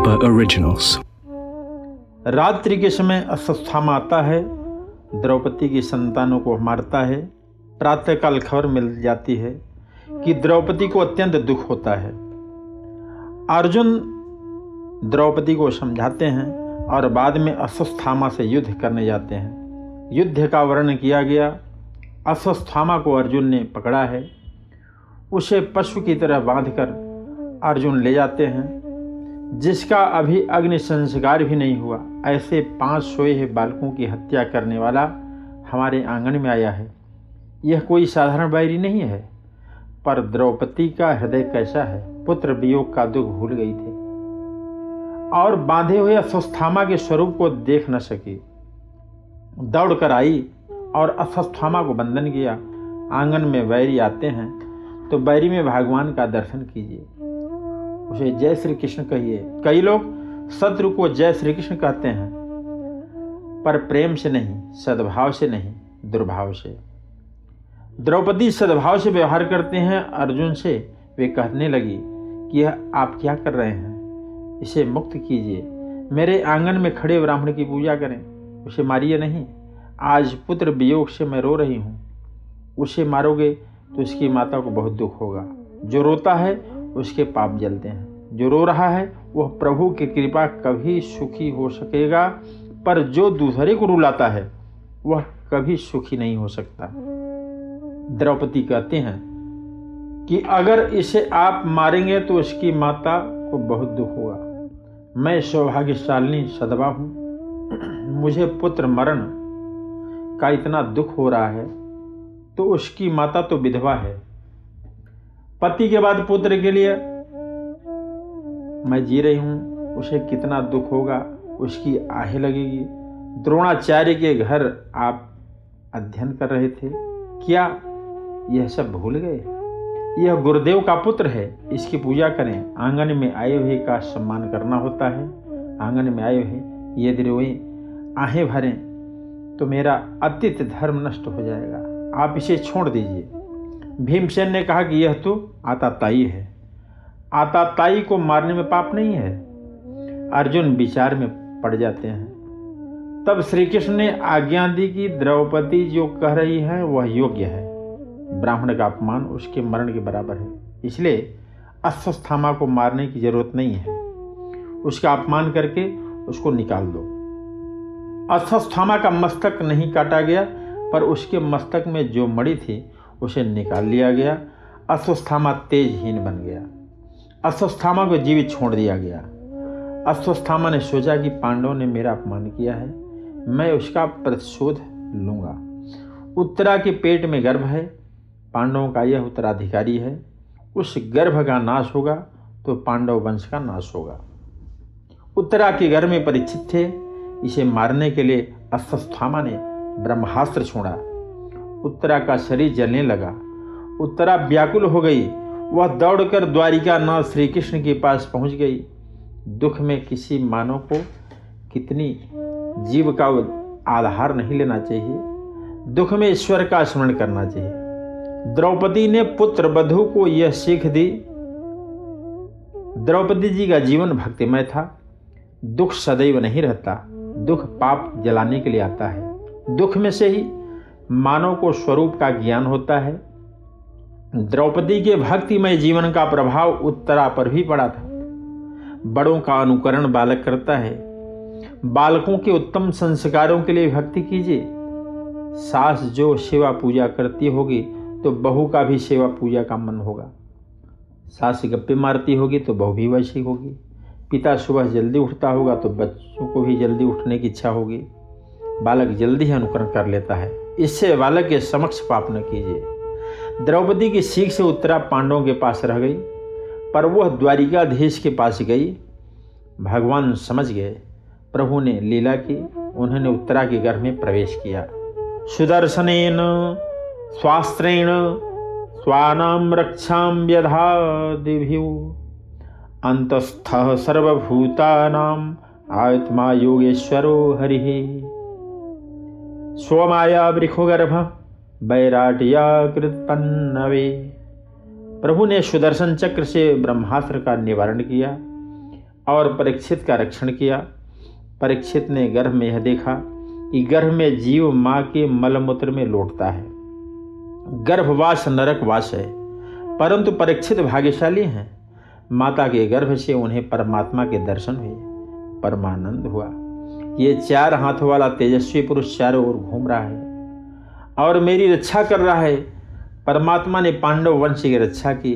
[0.00, 1.06] Hubhopper Originals.
[2.26, 4.44] रात्रि के समय अस्वस्थामा आता है,
[5.22, 7.30] द्रौपदी की संतानों को मारता है,
[7.78, 9.60] प्रातःकाल खबर मिल जाती है
[10.12, 12.10] कि द्रौपदी को अत्यंत दुख होता है।
[13.50, 14.00] अर्जुन
[15.04, 19.60] द्रौपदी को समझाते हैं और बाद में अस्वस्थामा से युद्ध करने जाते हैं।
[20.12, 21.58] युद्ध का वर्णन किया गया।
[22.26, 24.30] अस्वस्थामा को अर्जुन ने पकड़ा है।
[25.32, 27.10] उसे पशु की तरह बांधकर
[27.62, 28.79] अर्जुन ले जाते हैं।
[29.54, 34.78] जिसका अभी अग्नि संस्कार भी नहीं हुआ, ऐसे पाँच सोए हुए बालकों की हत्या करने
[34.78, 35.02] वाला
[35.70, 36.92] हमारे आँगन में आया है।
[37.64, 39.28] यह कोई साधारण बैरी नहीं है,
[40.04, 43.98] पर द्रौपदी का हृदय कैसा है, पुत्र वियोग का दुख भूल गई थी।
[45.30, 48.40] और बांधे हुए अस्वस्थामा के स्वरूप को देख न सकी।
[49.58, 50.44] दौड़ कर आई
[50.94, 52.52] और अस्वस्थामा को बंधन किया।
[53.12, 54.48] आँगन में बैरी आते हैं
[55.10, 57.06] तो बैरी में भगवान का दर्शन कीजिए।
[58.10, 62.30] उसे जय श्री कृष्ण कहिए। कई लोग शत्रु को जय श्री कृष्ण कहते हैं,
[63.64, 65.72] पर प्रेम से नहीं, सद्भाव से नहीं,
[66.04, 66.76] दुर्भाव से।
[68.00, 71.98] द्रौपदी सद्भाव से व्यवहार करते हैं, अर्जुन से वे कहने लगी
[72.52, 72.62] कि
[72.94, 74.60] आप क्या कर रहे हैं?
[74.60, 75.62] इसे मुक्त कीजिए।
[76.12, 78.20] मेरे आँगन में खड़े ब्राह्मण की पूजा करें।
[78.66, 79.44] उसे मारिए नहीं,
[80.00, 81.98] आज पुत्र वियोग से मैं रो रही हूँ।
[82.78, 83.50] उसे मारोगे
[83.96, 85.46] तो उसकी माता को बहुत दुख होगा।
[85.84, 90.46] जो रोता है उसके पाप जलते हैं। जो रो रहा है, वह प्रभु की कृपा
[90.46, 92.28] कभी सुखी हो सकेगा,
[92.86, 94.50] पर जो दूसरे को रुलाता है,
[95.06, 96.92] वह कभी सुखी नहीं हो सकता।
[98.10, 99.30] द्रौपदी कहते हैं
[100.28, 103.18] कि अगर इसे आप मारेंगे तो उसकी माता
[103.50, 104.50] को बहुत दुख होगा।
[105.16, 107.20] मैं सौभाग्यशालिनी सदवा हूँ।
[108.20, 109.28] मुझे पुत्र मरण
[110.38, 111.66] का इतना दुख हो रहा है
[112.56, 114.29] तो उसकी माता तो विधवा है।
[115.62, 116.96] पति के बाद पुत्र के लिए।
[118.86, 121.26] मैं जी रही हूँ, उसे कितना दुख होगा,
[121.60, 122.84] उसकी आहें लगेगी।
[123.42, 125.30] द्रोणाचार्य के घर आप
[125.94, 126.90] अध्ययन कर रहे थे।
[127.46, 127.80] क्या
[128.50, 129.44] यह सब भूल गए?
[130.22, 134.76] यह गुरुदेव का पुत्र है, इसकी पूजा करें। आँगन में आए हुए का सम्मान करना
[134.76, 135.24] होता है।
[135.80, 136.60] आँगन में आए हुए
[137.08, 137.54] यदि रोए,
[138.18, 138.90] आहें भरें
[139.58, 141.78] तो मेरा अतित धर्म नष्ट हो जाएगा।
[142.22, 143.28] आप इसे छोड़ दीजिए।
[144.00, 146.54] भीमसेन ने कहा कि यह तो आताताई है।
[147.32, 149.38] आताताई को मारने में पाप नहीं है।
[150.30, 152.26] अर्जुन विचार में पड़ जाते हैं।
[153.26, 157.70] तब श्री कृष्ण ने आज्ञा दी कि द्रौपदी जो कह रही है, वह योग्य है।
[158.40, 160.48] ब्राह्मण का अपमान उसके मरण के बराबर है।
[160.84, 161.38] इसलिए
[161.84, 164.00] अस्वस्थामा को मारने की ज़रूरत नहीं है।
[164.82, 165.96] उसका अपमान करके
[166.26, 167.20] उसको निकाल दो।
[168.34, 170.46] अस्वस्थामा का मस्तक नहीं काटा गया,
[170.92, 172.90] पर उसके मस्तक में जो मड़ी थी
[173.22, 174.38] उसे निकाल लिया गया।
[174.90, 176.62] अस्वस्थामा तेजहीन बन गया।
[177.44, 179.18] अस्वस्थामा को जीवित छोड़ दिया गया।
[180.10, 182.86] अस्वस्थामा ने सोचा कि पांडवों ने मेरा अपमान किया है,
[183.48, 184.80] मैं उसका प्रतिशोध
[185.16, 187.84] लूँगा। उत्तरा के पेट में गर्भ है।
[188.54, 190.22] पांडवों का यह उत्तराधिकारी है।
[190.76, 192.14] उस गर्भ का नाश होगा
[192.66, 194.20] तो पांडव वंश का नाश होगा।
[195.36, 196.82] उत्तरा के घर में परीक्षित थे।
[197.46, 199.56] इसे मारने के लिए अस्वस्थामा ने
[200.02, 200.96] ब्रह्मास्त्र छोड़ा।
[201.84, 203.40] उत्तरा का शरीर जलने लगा।
[204.00, 205.28] उत्तरा व्याकुल हो गई।
[205.72, 208.86] वह दौड़कर द्वारिका नाथ श्री कृष्ण के पास पहुँच गई।
[209.48, 211.02] दुख में किसी मानव को
[211.72, 212.20] कितनी
[212.90, 213.26] जीव का
[213.88, 215.16] आधार नहीं लेना चाहिए।
[215.88, 217.70] दुख में ईश्वर का स्मरण करना चाहिए।
[218.54, 221.24] द्रौपदी ने पुत्र बधु को यह सीख दी।
[222.98, 225.00] द्रौपदी जी का जीवन भक्तिमय था।
[225.64, 227.06] दुख सदैव नहीं रहता।
[227.36, 229.38] दुख पाप जलाने के लिए आता है।
[229.76, 230.59] दुख में से ही
[231.10, 233.12] मानव को स्वरूप का ज्ञान होता है।
[234.36, 238.02] द्रौपदी के भक्तिमय जीवन का प्रभाव उत्तरा पर भी पड़ा था।
[239.06, 240.92] बड़ों का अनुकरण बालक करता है।
[241.84, 244.64] बालकों के उत्तम संस्कारों के लिए भक्ति कीजिए।
[245.56, 247.80] सास जो सेवा पूजा करती होगी
[248.24, 250.30] तो बहू का भी सेवा पूजा का मन होगा।
[251.26, 253.76] सास गप्पे मारती होगी तो बहू भी वैसी होगी।
[254.30, 258.02] पिता सुबह जल्दी उठता होगा तो बच्चों को भी जल्दी उठने की इच्छा होगी।
[258.82, 262.82] बालक जल्दी ही अनुकरण कर लेता है। इससे बालक के समक्ष पाप न कीजिए।
[263.64, 266.14] द्रौपदी की सीख से उत्तरा पांडवों के पास रह गई,
[266.94, 268.96] पर वह द्वारिकाधीश के पास गई।
[269.80, 270.90] भगवान समझ गए,
[271.52, 272.56] प्रभु ने लीला की,
[272.96, 274.86] उन्होंने उत्तरा के घर में प्रवेश किया।
[275.46, 276.06] सुदर्शन
[277.40, 278.08] स्वास्त्रेण
[279.00, 280.88] स्वानाम रक्षा व्यधा
[281.36, 281.84] दिभ्यु
[283.04, 285.56] अंतस्थ सर्वभूतानाम
[285.92, 288.29] आत्मा योगेश्वरो हरि।
[289.80, 291.38] स्वमाया वृखोगर्भ
[291.82, 294.32] बैराटियाकृतपन्नवे।
[295.22, 298.38] प्रभु ने सुदर्शन चक्र से ब्रह्मास्त्र का निवारण किया
[299.28, 300.86] और परीक्षित का रक्षण किया।
[301.60, 303.22] परीक्षित ने गर्भ में यह देखा
[303.72, 306.66] कि गर्भ में जीव माँ के मलमूत्र में लौटता है।
[307.84, 309.32] गर्भवास नरकवास है,
[309.98, 311.80] परंतु परीक्षित भाग्यशाली हैं।
[312.32, 314.94] माता के गर्भ से उन्हें परमात्मा के दर्शन हुए,
[315.62, 316.59] परमानंद हुआ।
[317.18, 320.66] ये चार हाथों वाला तेजस्वी पुरुष चारों ओर घूम रहा है
[321.18, 322.56] और मेरी रक्षा कर रहा है।
[323.26, 325.34] परमात्मा ने पांडव वंश की रक्षा की।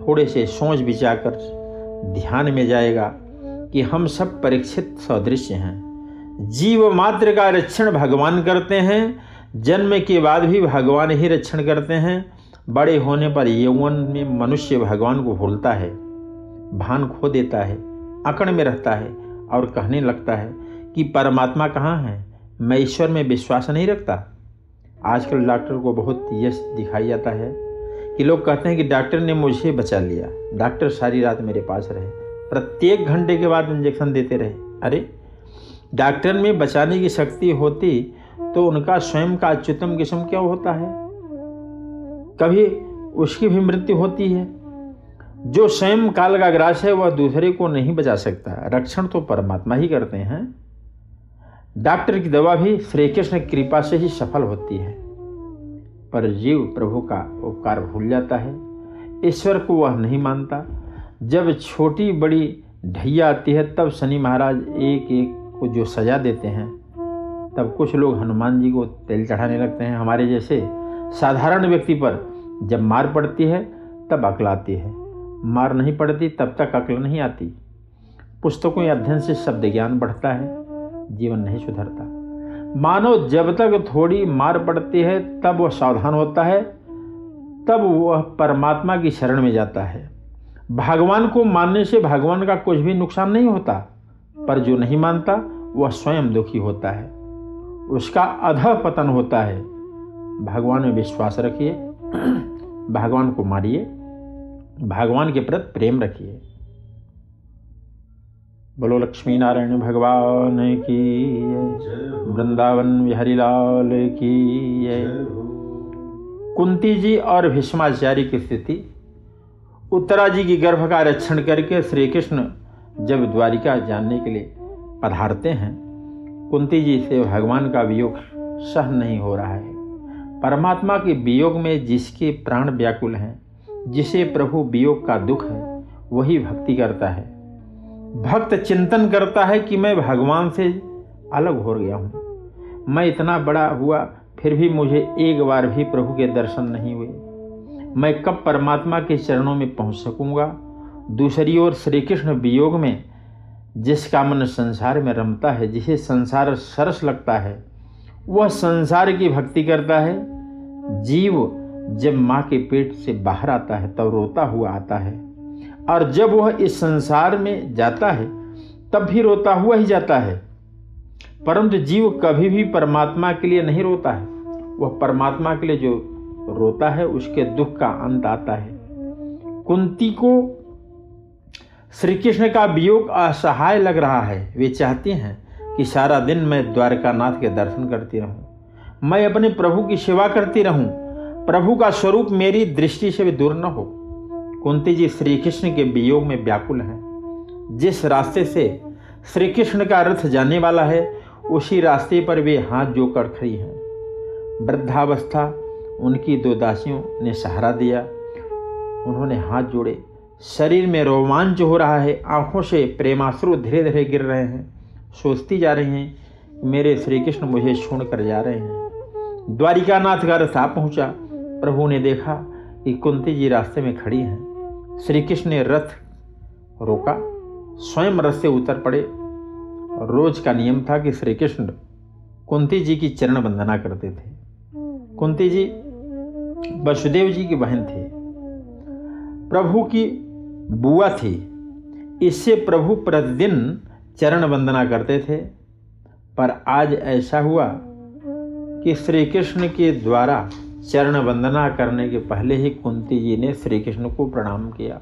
[0.00, 3.12] थोड़े से सोच विचार कर ध्यान में जाएगा
[3.44, 9.16] कि हम सब परीक्षित सदृश्य हैं। जीव मात्र का रक्षण भगवान करते हैं,
[9.56, 12.24] जन्म के बाद भी भगवान ही रक्षण करते हैं।
[12.70, 15.90] बड़े होने पर यौवन में मनुष्य भगवान को भूलता है,
[16.78, 17.76] भान खो देता है,
[18.26, 19.08] अकड़ में रहता है
[19.52, 22.24] और कहने लगता है कि परमात्मा कहाँ है?
[22.60, 24.38] मैं ईश्वर में विश्वास नहीं रखता।
[25.06, 27.54] आजकल डॉक्टर को बहुत यश दिखाई जाता है
[28.16, 30.26] कि लोग कहते हैं कि डॉक्टर ने मुझे बचा लिया।
[30.58, 32.08] डॉक्टर सारी रात मेरे पास रहे।
[32.50, 34.50] प्रत्येक घंटे के बाद इंजेक्शन देते रहे।
[34.82, 35.10] अरे,
[35.94, 41.10] डॉक्टर में बचाने की शक्ति होती तो उनका स्वयं का अच्युतम किस्म क्या होता है?
[42.42, 42.66] कभी
[43.10, 44.48] उसकी भी मृत्यु होती है।
[45.46, 49.74] जो स्वयं काल का ग्रास है, वह दूसरे को नहीं बचा सकता। रक्षण तो परमात्मा
[49.74, 50.54] ही करते हैं।
[51.78, 54.92] डॉक्टर की दवा भी श्री कृष्ण की कृपा से ही सफल होती है।
[56.10, 58.60] पर जीव प्रभु का उपकार भूल जाता है।
[59.24, 60.82] ईश्वर को वह नहीं मानता।
[61.22, 66.48] जब छोटी बड़ी ढैया आती है, तब शनि महाराज एक एक को जो सजा देते
[66.48, 66.68] हैं,
[67.56, 70.68] तब कुछ लोग हनुमान जी को तेल चढ़ाने लगते हैं। हमारे जैसे
[71.10, 72.32] साधारण व्यक्ति पर
[72.62, 73.64] जब मार पड़ती है,
[74.10, 74.92] तब अकल आती है।
[75.44, 77.54] मार नहीं पड़ती, तब तक अकल नहीं आती।
[78.42, 80.59] पुस्तकों या अध्ययन से शब्द ज्ञान बढ़ता है।
[81.10, 82.20] जीवन नहीं सुधरता।
[82.80, 86.62] मानो जब तक थोड़ी मार पड़ती है, तब वह सावधान होता है,
[87.64, 90.10] तब वह परमात्मा की शरण में जाता है।
[90.70, 93.98] भगवान को मानने से भगवान का कुछ भी नुकसान नहीं होता,
[94.48, 97.10] पर जो नहीं मानता, वह स्वयं दुखी होता है।
[97.90, 99.62] उसका अध पतन होता है।
[100.44, 101.70] भगवान में विश्वास रखिए,
[102.90, 103.84] भगवान को मारिए
[104.82, 106.40] भगवान के प्रति प्रेम रखिए।
[108.80, 111.44] बोलो लक्ष्मी नारायण भगवान की
[112.26, 114.94] वृंदावन बिहारी लाल की
[116.56, 118.94] कुंती जी और भीष्माचार्य की स्थिति।
[119.92, 122.44] उत्तरा जी की गर्भ का रक्षण करके श्री कृष्ण
[123.00, 124.54] जब द्वारिका जानने के लिए
[125.02, 125.72] पधारते हैं,
[126.50, 128.14] कुंती जी से भगवान का वियोग
[128.60, 129.74] सह नहीं हो रहा है।
[130.40, 133.42] परमात्मा के वियोग में जिसके प्राण व्याकुल हैं,
[133.88, 137.39] जिसे प्रभु वियोग का दुख है, वही भक्ति करता है।
[138.16, 140.82] भक्त चिंतन करता है कि मैं भगवान से
[141.32, 142.12] अलग हो गया हूँ।
[142.88, 144.04] मैं इतना बड़ा हुआ,
[144.38, 147.08] फिर भी मुझे एक बार भी प्रभु के दर्शन नहीं हुए।
[147.96, 150.56] मैं कब परमात्मा के चरणों में पहुँच सकूँगा?
[151.10, 153.04] दूसरी ओर श्री कृष्ण वियोग में,
[153.76, 157.64] जिसका मन संसार में रमता है, जिसे संसार सरस लगता है,
[158.28, 160.26] वह संसार की भक्ति करता है।
[161.02, 161.50] जीव
[161.90, 165.29] जब माँ के पेट से बाहर आता है, तब तो रोता हुआ आता है।
[165.88, 168.24] और जब वह इस संसार में जाता है,
[168.92, 170.42] तब भी रोता हुआ ही जाता है।
[171.46, 174.26] परंतु जीव कभी भी परमात्मा के लिए नहीं रोता है।
[174.78, 175.92] वह परमात्मा के लिए जो
[176.58, 178.80] रोता है, उसके दुख का अंत आता है।
[179.62, 180.56] कुंती को
[181.92, 185.38] श्री कृष्ण का वियोग असहाय लग रहा है। वे चाहती हैं
[185.76, 188.46] कि सारा दिन मैं द्वारकानाथ के दर्शन करती रहूँ।
[189.04, 191.10] मैं अपने प्रभु की सेवा करती रहूँ।
[191.46, 193.96] प्रभु का स्वरूप मेरी दृष्टि से भी दूर न हो।
[194.62, 197.10] कुंती जी श्री कृष्ण के वियोग में व्याकुल हैं।
[197.72, 198.82] जिस रास्ते से
[199.34, 201.14] श्री कृष्ण का रथ जाने वाला है,
[201.50, 203.74] उसी रास्ते पर वे हाथ जोकर खड़ी हैं।
[204.66, 205.62] वृद्धावस्था
[206.00, 208.00] उनकी दो दासियों ने सहारा दिया।
[209.06, 210.02] उन्होंने हाथ जोड़े।
[210.40, 214.66] शरीर में रोमांच हो रहा है। आँखों से प्रेमाश्रु धीरे धीरे गिर रहे हैं।
[215.22, 216.16] सोचती जा रही हैं
[216.64, 218.90] मेरे श्री कृष्ण मुझे छोड़ कर जा रहे हैं।
[219.50, 222.46] द्वारिकानाथ का रथ आ पहुँचा। प्रभु ने देखा
[222.84, 224.49] कि कुंती जी रास्ते में खड़ी हैं।
[225.06, 225.88] श्री कृष्ण ने रथ
[226.82, 227.16] रोका।
[227.78, 229.06] स्वयं रथ से उतर पड़े।
[230.06, 231.72] रोज का नियम था कि श्री कृष्ण
[232.46, 234.30] कुंती जी की चरण वंदना करते थे।
[235.16, 235.64] कुंती जी
[236.80, 238.10] वसुदेव जी की बहन थी।
[239.50, 240.10] प्रभु की
[240.70, 241.48] बुआ थी।
[242.22, 243.80] इससे प्रभु प्रतिदिन
[244.16, 245.36] चरण वंदना करते थे।
[246.38, 247.78] पर आज ऐसा हुआ
[248.84, 250.50] कि श्री कृष्ण के द्वारा
[250.88, 255.00] चरण वंदना करने के पहले ही कुंती जी ने श्री कृष्ण को प्रणाम किया।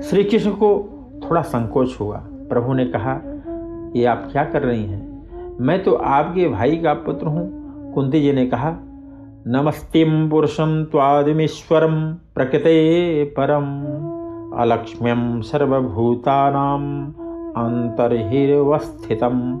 [0.00, 0.88] श्री कृष्ण को
[1.24, 3.20] थोड़ा संकोच हुआ। प्रभु ने कहा,
[3.96, 5.22] ये आप क्या कर रही हैं?
[5.60, 7.58] मैं तो आपके भाई का पुत्र हूँ।
[7.92, 8.76] कुंती जी ने कहा
[9.46, 13.82] नमस्तिम पुरुषम त्वादिमीश्वरम प्रकृते परम
[14.60, 17.14] अलक्ष्म्यम सर्वभूतानाम,
[17.56, 19.60] अंतर्हिर्वस्थितम।